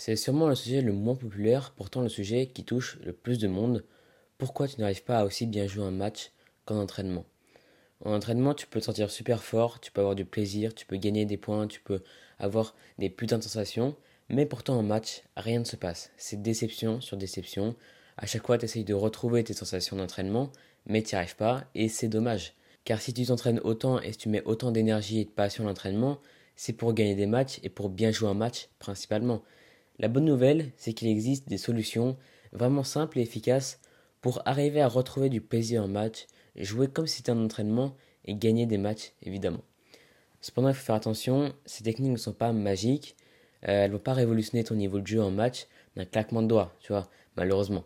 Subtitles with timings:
[0.00, 3.48] c'est sûrement le sujet le moins populaire, pourtant le sujet qui touche le plus de
[3.48, 3.84] monde.
[4.38, 6.32] Pourquoi tu n'arrives pas à aussi bien jouer un match
[6.64, 7.26] qu'en entraînement?
[8.06, 10.96] En entraînement, tu peux te sentir super fort, tu peux avoir du plaisir, tu peux
[10.96, 12.02] gagner des points, tu peux
[12.38, 13.94] avoir des putains de sensations,
[14.30, 16.12] mais pourtant en match, rien ne se passe.
[16.16, 17.76] C'est déception sur déception.
[18.16, 20.50] À chaque fois, tu essayes de retrouver tes sensations d'entraînement,
[20.86, 22.54] mais tu n'y arrives pas, et c'est dommage.
[22.86, 25.66] Car si tu t'entraînes autant et si tu mets autant d'énergie et de passion à
[25.66, 26.20] l'entraînement,
[26.56, 29.42] c'est pour gagner des matchs et pour bien jouer un match principalement.
[30.00, 32.16] La bonne nouvelle, c'est qu'il existe des solutions
[32.52, 33.80] vraiment simples et efficaces
[34.22, 37.94] pour arriver à retrouver du plaisir en match, jouer comme si c'était un entraînement
[38.24, 39.60] et gagner des matchs évidemment.
[40.40, 43.14] Cependant, il faut faire attention, ces techniques ne sont pas magiques,
[43.68, 45.66] euh, elles ne vont pas révolutionner ton niveau de jeu en match
[45.96, 47.84] d'un claquement de doigts, tu vois, malheureusement.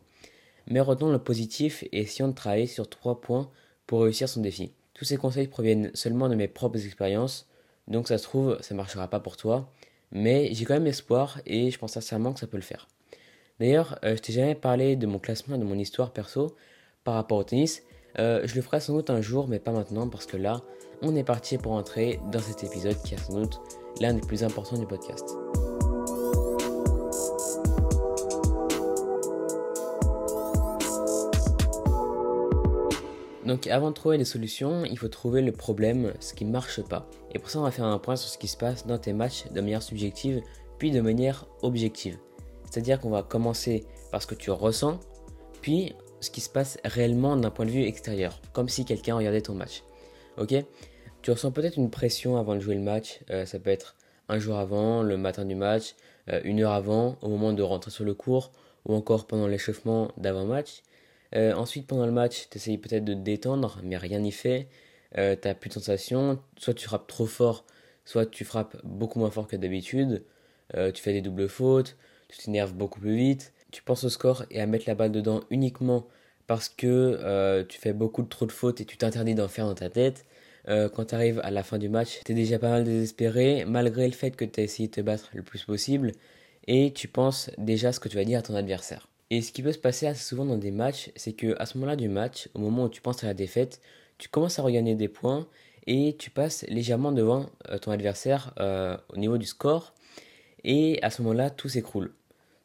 [0.69, 3.51] Mais retenons le positif et essayons de travailler sur trois points
[3.89, 4.71] pour réussir son défi.
[4.95, 7.49] Tous ces conseils proviennent seulement de mes propres expériences,
[7.89, 9.69] donc ça se trouve, ça ne marchera pas pour toi,
[10.13, 12.89] mais j'ai quand même espoir et je pense sincèrement que ça peut le faire.
[13.61, 16.57] D'ailleurs, euh, je t'ai jamais parlé de mon classement, de mon histoire perso
[17.05, 17.83] par rapport au tennis.
[18.19, 20.63] Euh, je le ferai sans doute un jour, mais pas maintenant, parce que là,
[21.03, 23.61] on est parti pour entrer dans cet épisode qui est sans doute
[24.01, 25.25] l'un des plus importants du podcast.
[33.45, 36.83] Donc avant de trouver des solutions, il faut trouver le problème, ce qui ne marche
[36.83, 37.09] pas.
[37.33, 39.13] Et pour ça, on va faire un point sur ce qui se passe dans tes
[39.13, 40.41] matchs de manière subjective,
[40.79, 42.17] puis de manière objective.
[42.71, 44.99] C'est-à-dire qu'on va commencer par ce que tu ressens,
[45.61, 49.43] puis ce qui se passe réellement d'un point de vue extérieur, comme si quelqu'un regardait
[49.43, 49.83] ton match.
[50.39, 50.55] Ok?
[51.23, 53.95] Tu ressens peut-être une pression avant de jouer le match, euh, ça peut être
[54.29, 55.95] un jour avant, le matin du match,
[56.31, 58.53] euh, une heure avant, au moment de rentrer sur le cours,
[58.87, 60.83] ou encore pendant l'échauffement d'avant-match.
[61.37, 64.69] Euh, ensuite, pendant le match, tu peut-être de te détendre, mais rien n'y fait.
[65.19, 66.41] Euh, tu n'as plus de sensation.
[66.57, 67.65] Soit tu frappes trop fort,
[68.05, 70.25] soit tu frappes beaucoup moins fort que d'habitude.
[70.77, 71.97] Euh, tu fais des doubles fautes,
[72.29, 73.53] tu t'énerves beaucoup plus vite.
[73.71, 76.07] Tu penses au score et à mettre la balle dedans uniquement
[76.47, 79.91] parce que tu fais beaucoup trop de fautes et tu t'interdis d'en faire dans ta
[79.91, 80.25] tête.
[80.67, 84.07] quand tu arrives à la fin du match, tu es déjà pas mal désespéré, malgré
[84.07, 86.13] le fait que tu as essayé de te battre le plus possible,
[86.67, 89.09] et tu penses déjà ce que tu vas dire à ton adversaire.
[89.31, 91.79] Et ce qui peut se passer assez souvent dans des matchs, c'est que à ce
[91.79, 93.81] moment-là du match, au moment où tu penses à la défaite,
[94.19, 95.49] tu commences à regagner des points
[95.87, 99.95] et tu passes légèrement devant euh, ton adversaire euh, au niveau du score.
[100.63, 102.15] Et à ce moment-là, tout s'écroule.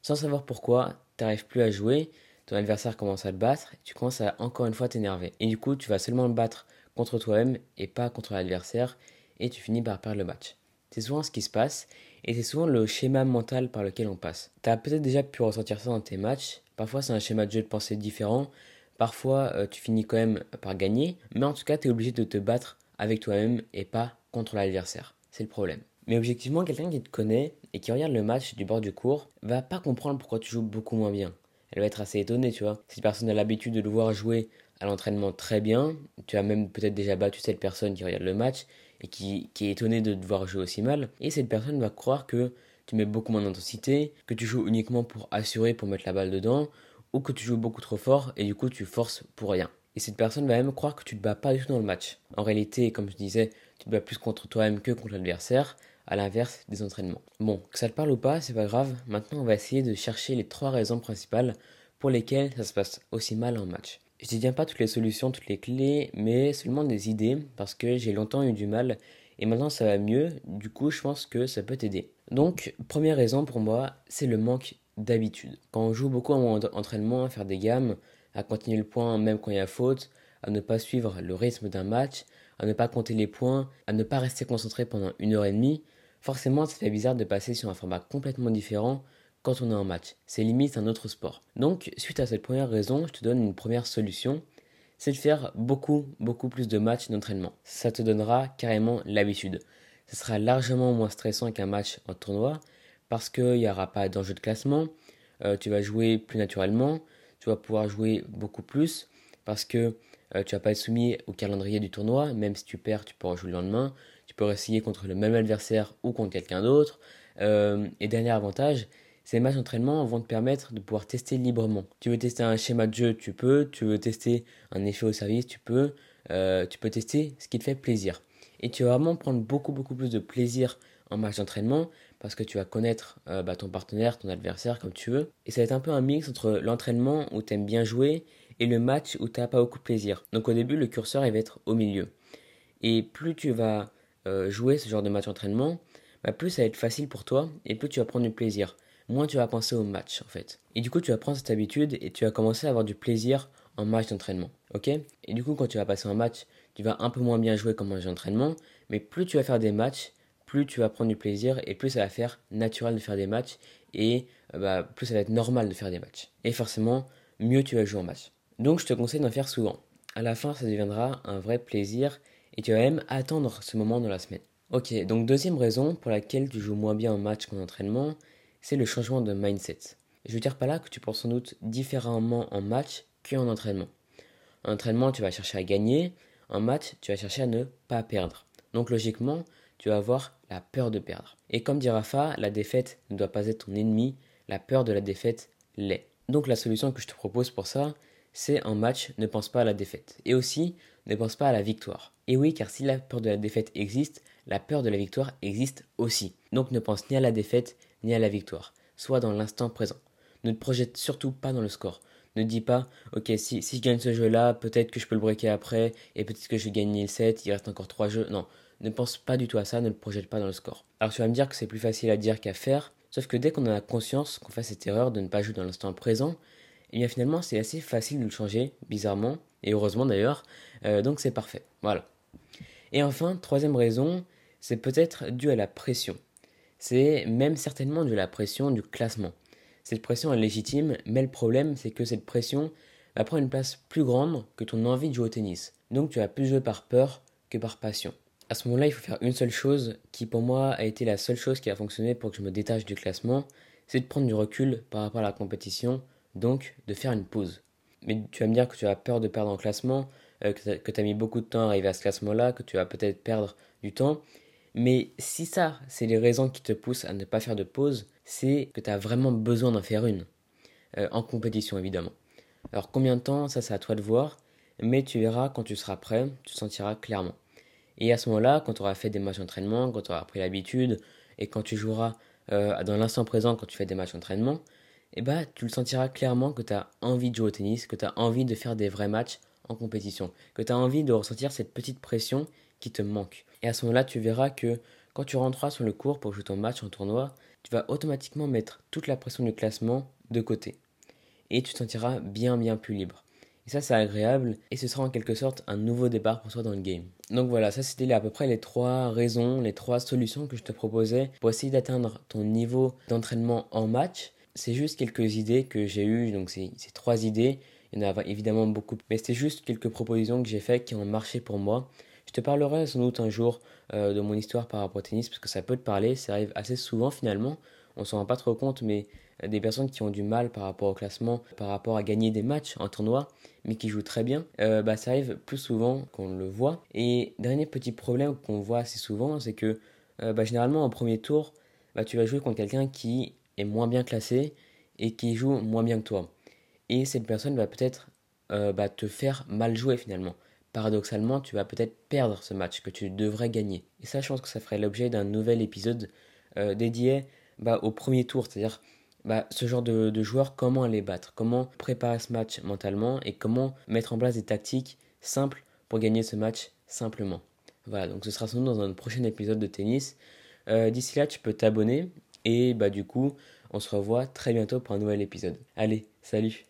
[0.01, 2.11] Sans savoir pourquoi, tu n'arrives plus à jouer,
[2.45, 5.33] ton adversaire commence à te battre, tu commences à encore une fois t'énerver.
[5.39, 6.65] Et du coup, tu vas seulement le battre
[6.95, 8.97] contre toi-même et pas contre l'adversaire,
[9.39, 10.55] et tu finis par perdre le match.
[10.91, 11.87] C'est souvent ce qui se passe,
[12.25, 14.51] et c'est souvent le schéma mental par lequel on passe.
[14.61, 16.61] Tu as peut-être déjà pu ressentir ça dans tes matchs.
[16.75, 18.49] Parfois, c'est un schéma de jeu de pensée différent.
[18.97, 21.17] Parfois, euh, tu finis quand même par gagner.
[21.35, 24.55] Mais en tout cas, tu es obligé de te battre avec toi-même et pas contre
[24.55, 25.15] l'adversaire.
[25.31, 25.81] C'est le problème.
[26.07, 29.29] Mais objectivement, quelqu'un qui te connaît et qui regarde le match du bord du cours
[29.41, 31.33] va pas comprendre pourquoi tu joues beaucoup moins bien.
[31.71, 32.83] Elle va être assez étonnée, tu vois.
[32.87, 36.69] Si personne a l'habitude de le voir jouer à l'entraînement très bien, tu as même
[36.69, 38.65] peut-être déjà battu cette personne qui regarde le match
[39.01, 41.09] et qui, est étonné de devoir jouer aussi mal.
[41.19, 42.53] Et cette personne va croire que
[42.85, 46.31] tu mets beaucoup moins d'intensité, que tu joues uniquement pour assurer, pour mettre la balle
[46.31, 46.69] dedans,
[47.13, 49.69] ou que tu joues beaucoup trop fort et du coup tu forces pour rien.
[49.95, 51.85] Et cette personne va même croire que tu te bats pas du tout dans le
[51.85, 52.19] match.
[52.37, 53.49] En réalité, comme je disais,
[53.79, 55.77] tu te bats plus contre toi-même que contre l'adversaire,
[56.07, 57.21] à l'inverse des entraînements.
[57.39, 58.95] Bon, que ça te parle ou pas, c'est pas grave.
[59.07, 61.53] Maintenant, on va essayer de chercher les trois raisons principales
[61.99, 63.99] pour lesquelles ça se passe aussi mal en match.
[64.21, 67.73] Je ne tiens pas toutes les solutions, toutes les clés, mais seulement des idées, parce
[67.73, 68.97] que j'ai longtemps eu du mal,
[69.37, 72.11] et maintenant ça va mieux, du coup je pense que ça peut t'aider.
[72.31, 75.57] Donc, première raison pour moi, c'est le manque d'habitude.
[75.71, 77.95] Quand on joue beaucoup en entraînement, à faire des gammes,
[78.33, 80.09] à continuer le point même quand il y a faute,
[80.43, 82.25] à ne pas suivre le rythme d'un match,
[82.59, 85.53] à ne pas compter les points, à ne pas rester concentré pendant une heure et
[85.53, 85.83] demie,
[86.21, 89.03] forcément ça fait bizarre de passer sur un format complètement différent
[89.41, 90.15] quand on est en match.
[90.25, 91.43] C'est limite un autre sport.
[91.55, 94.41] Donc, suite à cette première raison, je te donne une première solution.
[94.97, 97.53] C'est de faire beaucoup, beaucoup plus de matchs d'entraînement.
[97.63, 99.59] Ça te donnera carrément l'habitude.
[100.07, 102.59] Ce sera largement moins stressant qu'un match en tournoi
[103.09, 104.87] parce qu'il n'y aura pas d'enjeu de classement.
[105.43, 106.99] Euh, tu vas jouer plus naturellement.
[107.39, 109.07] Tu vas pouvoir jouer beaucoup plus
[109.45, 109.95] parce que
[110.35, 112.33] euh, tu vas pas être soumis au calendrier du tournoi.
[112.33, 113.93] Même si tu perds, tu pourras jouer le lendemain.
[114.27, 116.99] Tu peux essayer contre le même adversaire ou contre quelqu'un d'autre.
[117.41, 118.87] Euh, et dernier avantage,
[119.29, 121.85] ces matchs d'entraînement vont te permettre de pouvoir tester librement.
[121.99, 123.69] Tu veux tester un schéma de jeu, tu peux.
[123.71, 125.93] Tu veux tester un effet au service, tu peux.
[126.31, 128.23] Euh, tu peux tester ce qui te fait plaisir.
[128.59, 130.79] Et tu vas vraiment prendre beaucoup, beaucoup plus de plaisir
[131.11, 134.93] en match d'entraînement parce que tu vas connaître euh, bah, ton partenaire, ton adversaire, comme
[134.93, 135.29] tu veux.
[135.45, 138.25] Et ça va être un peu un mix entre l'entraînement où tu aimes bien jouer
[138.59, 140.25] et le match où tu n'as pas beaucoup de plaisir.
[140.33, 142.07] Donc au début, le curseur il va être au milieu.
[142.81, 143.91] Et plus tu vas
[144.25, 145.79] euh, jouer ce genre de match d'entraînement,
[146.23, 148.75] bah, plus ça va être facile pour toi et plus tu vas prendre du plaisir.
[149.09, 150.59] Moins tu vas penser au match en fait.
[150.75, 152.95] Et du coup, tu vas prendre cette habitude et tu vas commencer à avoir du
[152.95, 154.51] plaisir en match d'entraînement.
[154.73, 154.87] Ok?
[154.87, 156.45] Et du coup, quand tu vas passer en match,
[156.75, 158.55] tu vas un peu moins bien jouer qu'en match d'entraînement,
[158.89, 160.13] mais plus tu vas faire des matchs,
[160.45, 163.27] plus tu vas prendre du plaisir et plus ça va faire naturel de faire des
[163.27, 163.57] matchs
[163.93, 166.29] et euh, bah, plus ça va être normal de faire des matchs.
[166.43, 167.05] Et forcément,
[167.39, 168.31] mieux tu vas jouer en match.
[168.57, 169.79] Donc je te conseille d'en faire souvent.
[170.15, 172.19] À la fin, ça deviendra un vrai plaisir
[172.57, 174.41] et tu vas même attendre ce moment dans la semaine.
[174.71, 178.15] Ok, donc deuxième raison pour laquelle tu joues moins bien en match qu'en entraînement,
[178.61, 179.79] c'est le changement de mindset.
[180.25, 183.87] Je veux dire pas là que tu penses sans doute différemment en match qu'en entraînement.
[184.63, 186.13] En entraînement, tu vas chercher à gagner,
[186.49, 188.45] en match, tu vas chercher à ne pas perdre.
[188.73, 189.45] Donc logiquement,
[189.77, 191.37] tu vas avoir la peur de perdre.
[191.49, 194.15] Et comme dit Rafa, la défaite ne doit pas être ton ennemi,
[194.47, 196.07] la peur de la défaite l'est.
[196.27, 197.93] Donc la solution que je te propose pour ça,
[198.33, 200.17] c'est en match, ne pense pas à la défaite.
[200.25, 202.13] Et aussi, ne pense pas à la victoire.
[202.27, 205.31] Et oui, car si la peur de la défaite existe, la peur de la victoire
[205.41, 206.35] existe aussi.
[206.51, 208.73] Donc ne pense ni à la défaite, ni à la victoire.
[208.95, 209.97] Sois dans l'instant présent.
[210.43, 212.01] Ne te projette surtout pas dans le score.
[212.35, 215.21] Ne dis pas, ok, si, si je gagne ce jeu-là, peut-être que je peux le
[215.21, 218.27] breaker après, et peut-être que je vais gagner le 7, il reste encore 3 jeux.
[218.29, 218.45] Non,
[218.81, 220.85] ne pense pas du tout à ça, ne le projette pas dans le score.
[220.99, 223.37] Alors tu vas me dire que c'est plus facile à dire qu'à faire, sauf que
[223.37, 225.91] dès qu'on a la conscience qu'on fait cette erreur de ne pas jouer dans l'instant
[225.93, 226.31] présent,
[226.91, 230.43] et eh bien finalement c'est assez facile de le changer, bizarrement, et heureusement d'ailleurs,
[230.85, 231.63] euh, donc c'est parfait.
[231.81, 232.07] Voilà.
[232.91, 234.23] Et enfin, troisième raison,
[234.61, 236.17] c'est peut-être dû à la pression.
[236.79, 239.33] C'est même certainement à la pression du classement.
[239.83, 242.71] Cette pression est légitime, mais le problème c'est que cette pression
[243.15, 245.73] va prendre une place plus grande que ton envie de jouer au tennis.
[245.91, 248.13] Donc tu vas plus jouer par peur que par passion.
[248.49, 251.17] À ce moment-là, il faut faire une seule chose qui pour moi a été la
[251.17, 253.45] seule chose qui a fonctionné pour que je me détache du classement,
[253.87, 256.01] c'est de prendre du recul par rapport à la compétition,
[256.35, 257.61] donc de faire une pause.
[258.03, 260.09] Mais tu vas me dire que tu as peur de perdre en classement,
[260.45, 262.77] euh, que tu as mis beaucoup de temps à arriver à ce classement-là, que tu
[262.77, 264.21] vas peut-être perdre du temps.
[264.75, 268.07] Mais si ça, c'est les raisons qui te poussent à ne pas faire de pause,
[268.25, 270.25] c'est que tu as vraiment besoin d'en faire une.
[270.97, 272.11] Euh, en compétition, évidemment.
[272.71, 274.37] Alors combien de temps, ça c'est à toi de voir,
[274.81, 277.35] mais tu verras quand tu seras prêt, tu sentiras clairement.
[277.97, 280.39] Et à ce moment-là, quand tu auras fait des matchs d'entraînement, quand tu auras pris
[280.39, 280.99] l'habitude,
[281.37, 282.15] et quand tu joueras
[282.51, 284.59] euh, dans l'instant présent quand tu fais des matchs d'entraînement,
[285.13, 287.95] eh ben, tu le sentiras clairement que tu as envie de jouer au tennis, que
[287.95, 291.13] tu as envie de faire des vrais matchs en compétition, que tu as envie de
[291.13, 292.47] ressentir cette petite pression
[292.79, 293.45] qui te manque.
[293.61, 294.79] Et à ce moment-là, tu verras que
[295.13, 298.47] quand tu rentreras sur le cours pour jouer ton match en tournoi, tu vas automatiquement
[298.47, 300.75] mettre toute la pression du classement de côté.
[301.49, 303.23] Et tu te sentiras bien bien plus libre.
[303.67, 306.63] Et ça, c'est agréable et ce sera en quelque sorte un nouveau départ pour toi
[306.63, 307.03] dans le game.
[307.29, 310.63] Donc voilà, ça c'était à peu près les trois raisons, les trois solutions que je
[310.63, 314.31] te proposais pour essayer d'atteindre ton niveau d'entraînement en match.
[314.55, 317.59] C'est juste quelques idées que j'ai eues, donc c'est trois idées.
[317.93, 320.95] Il y en a évidemment beaucoup, mais c'était juste quelques propositions que j'ai faites qui
[320.95, 321.91] ont marché pour moi.
[322.29, 323.59] Je te parlerai sans doute un jour
[323.95, 326.33] euh, de mon histoire par rapport au tennis parce que ça peut te parler, ça
[326.33, 327.57] arrive assez souvent finalement.
[327.97, 329.07] On s'en rend pas trop compte, mais
[329.47, 332.43] des personnes qui ont du mal par rapport au classement, par rapport à gagner des
[332.43, 333.29] matchs en tournoi,
[333.65, 336.83] mais qui jouent très bien, euh, bah, ça arrive plus souvent qu'on le voit.
[336.93, 339.79] Et dernier petit problème qu'on voit assez souvent, c'est que
[340.21, 341.55] euh, bah, généralement en premier tour,
[341.95, 344.53] bah, tu vas jouer contre quelqu'un qui est moins bien classé
[344.99, 346.29] et qui joue moins bien que toi.
[346.89, 348.11] Et cette personne va peut-être
[348.51, 350.35] euh, bah, te faire mal jouer finalement.
[350.73, 353.83] Paradoxalement, tu vas peut-être perdre ce match que tu devrais gagner.
[354.01, 356.09] Et ça, je pense que ça ferait l'objet d'un nouvel épisode
[356.75, 357.25] dédié
[357.59, 358.81] bah, au premier tour, c'est-à-dire
[359.25, 363.75] bah, ce genre de, joueurs, comment les battre, comment préparer ce match mentalement et comment
[363.87, 367.41] mettre en place des tactiques simples pour gagner ce match simplement?
[367.85, 370.17] Voilà, donc ce sera sans doute dans un prochain épisode de tennis.
[370.67, 372.09] Euh, d'ici là, tu peux t'abonner
[372.45, 373.35] et bah du coup,
[373.71, 375.57] on se revoit très bientôt pour un nouvel épisode.
[375.75, 376.68] Allez, salut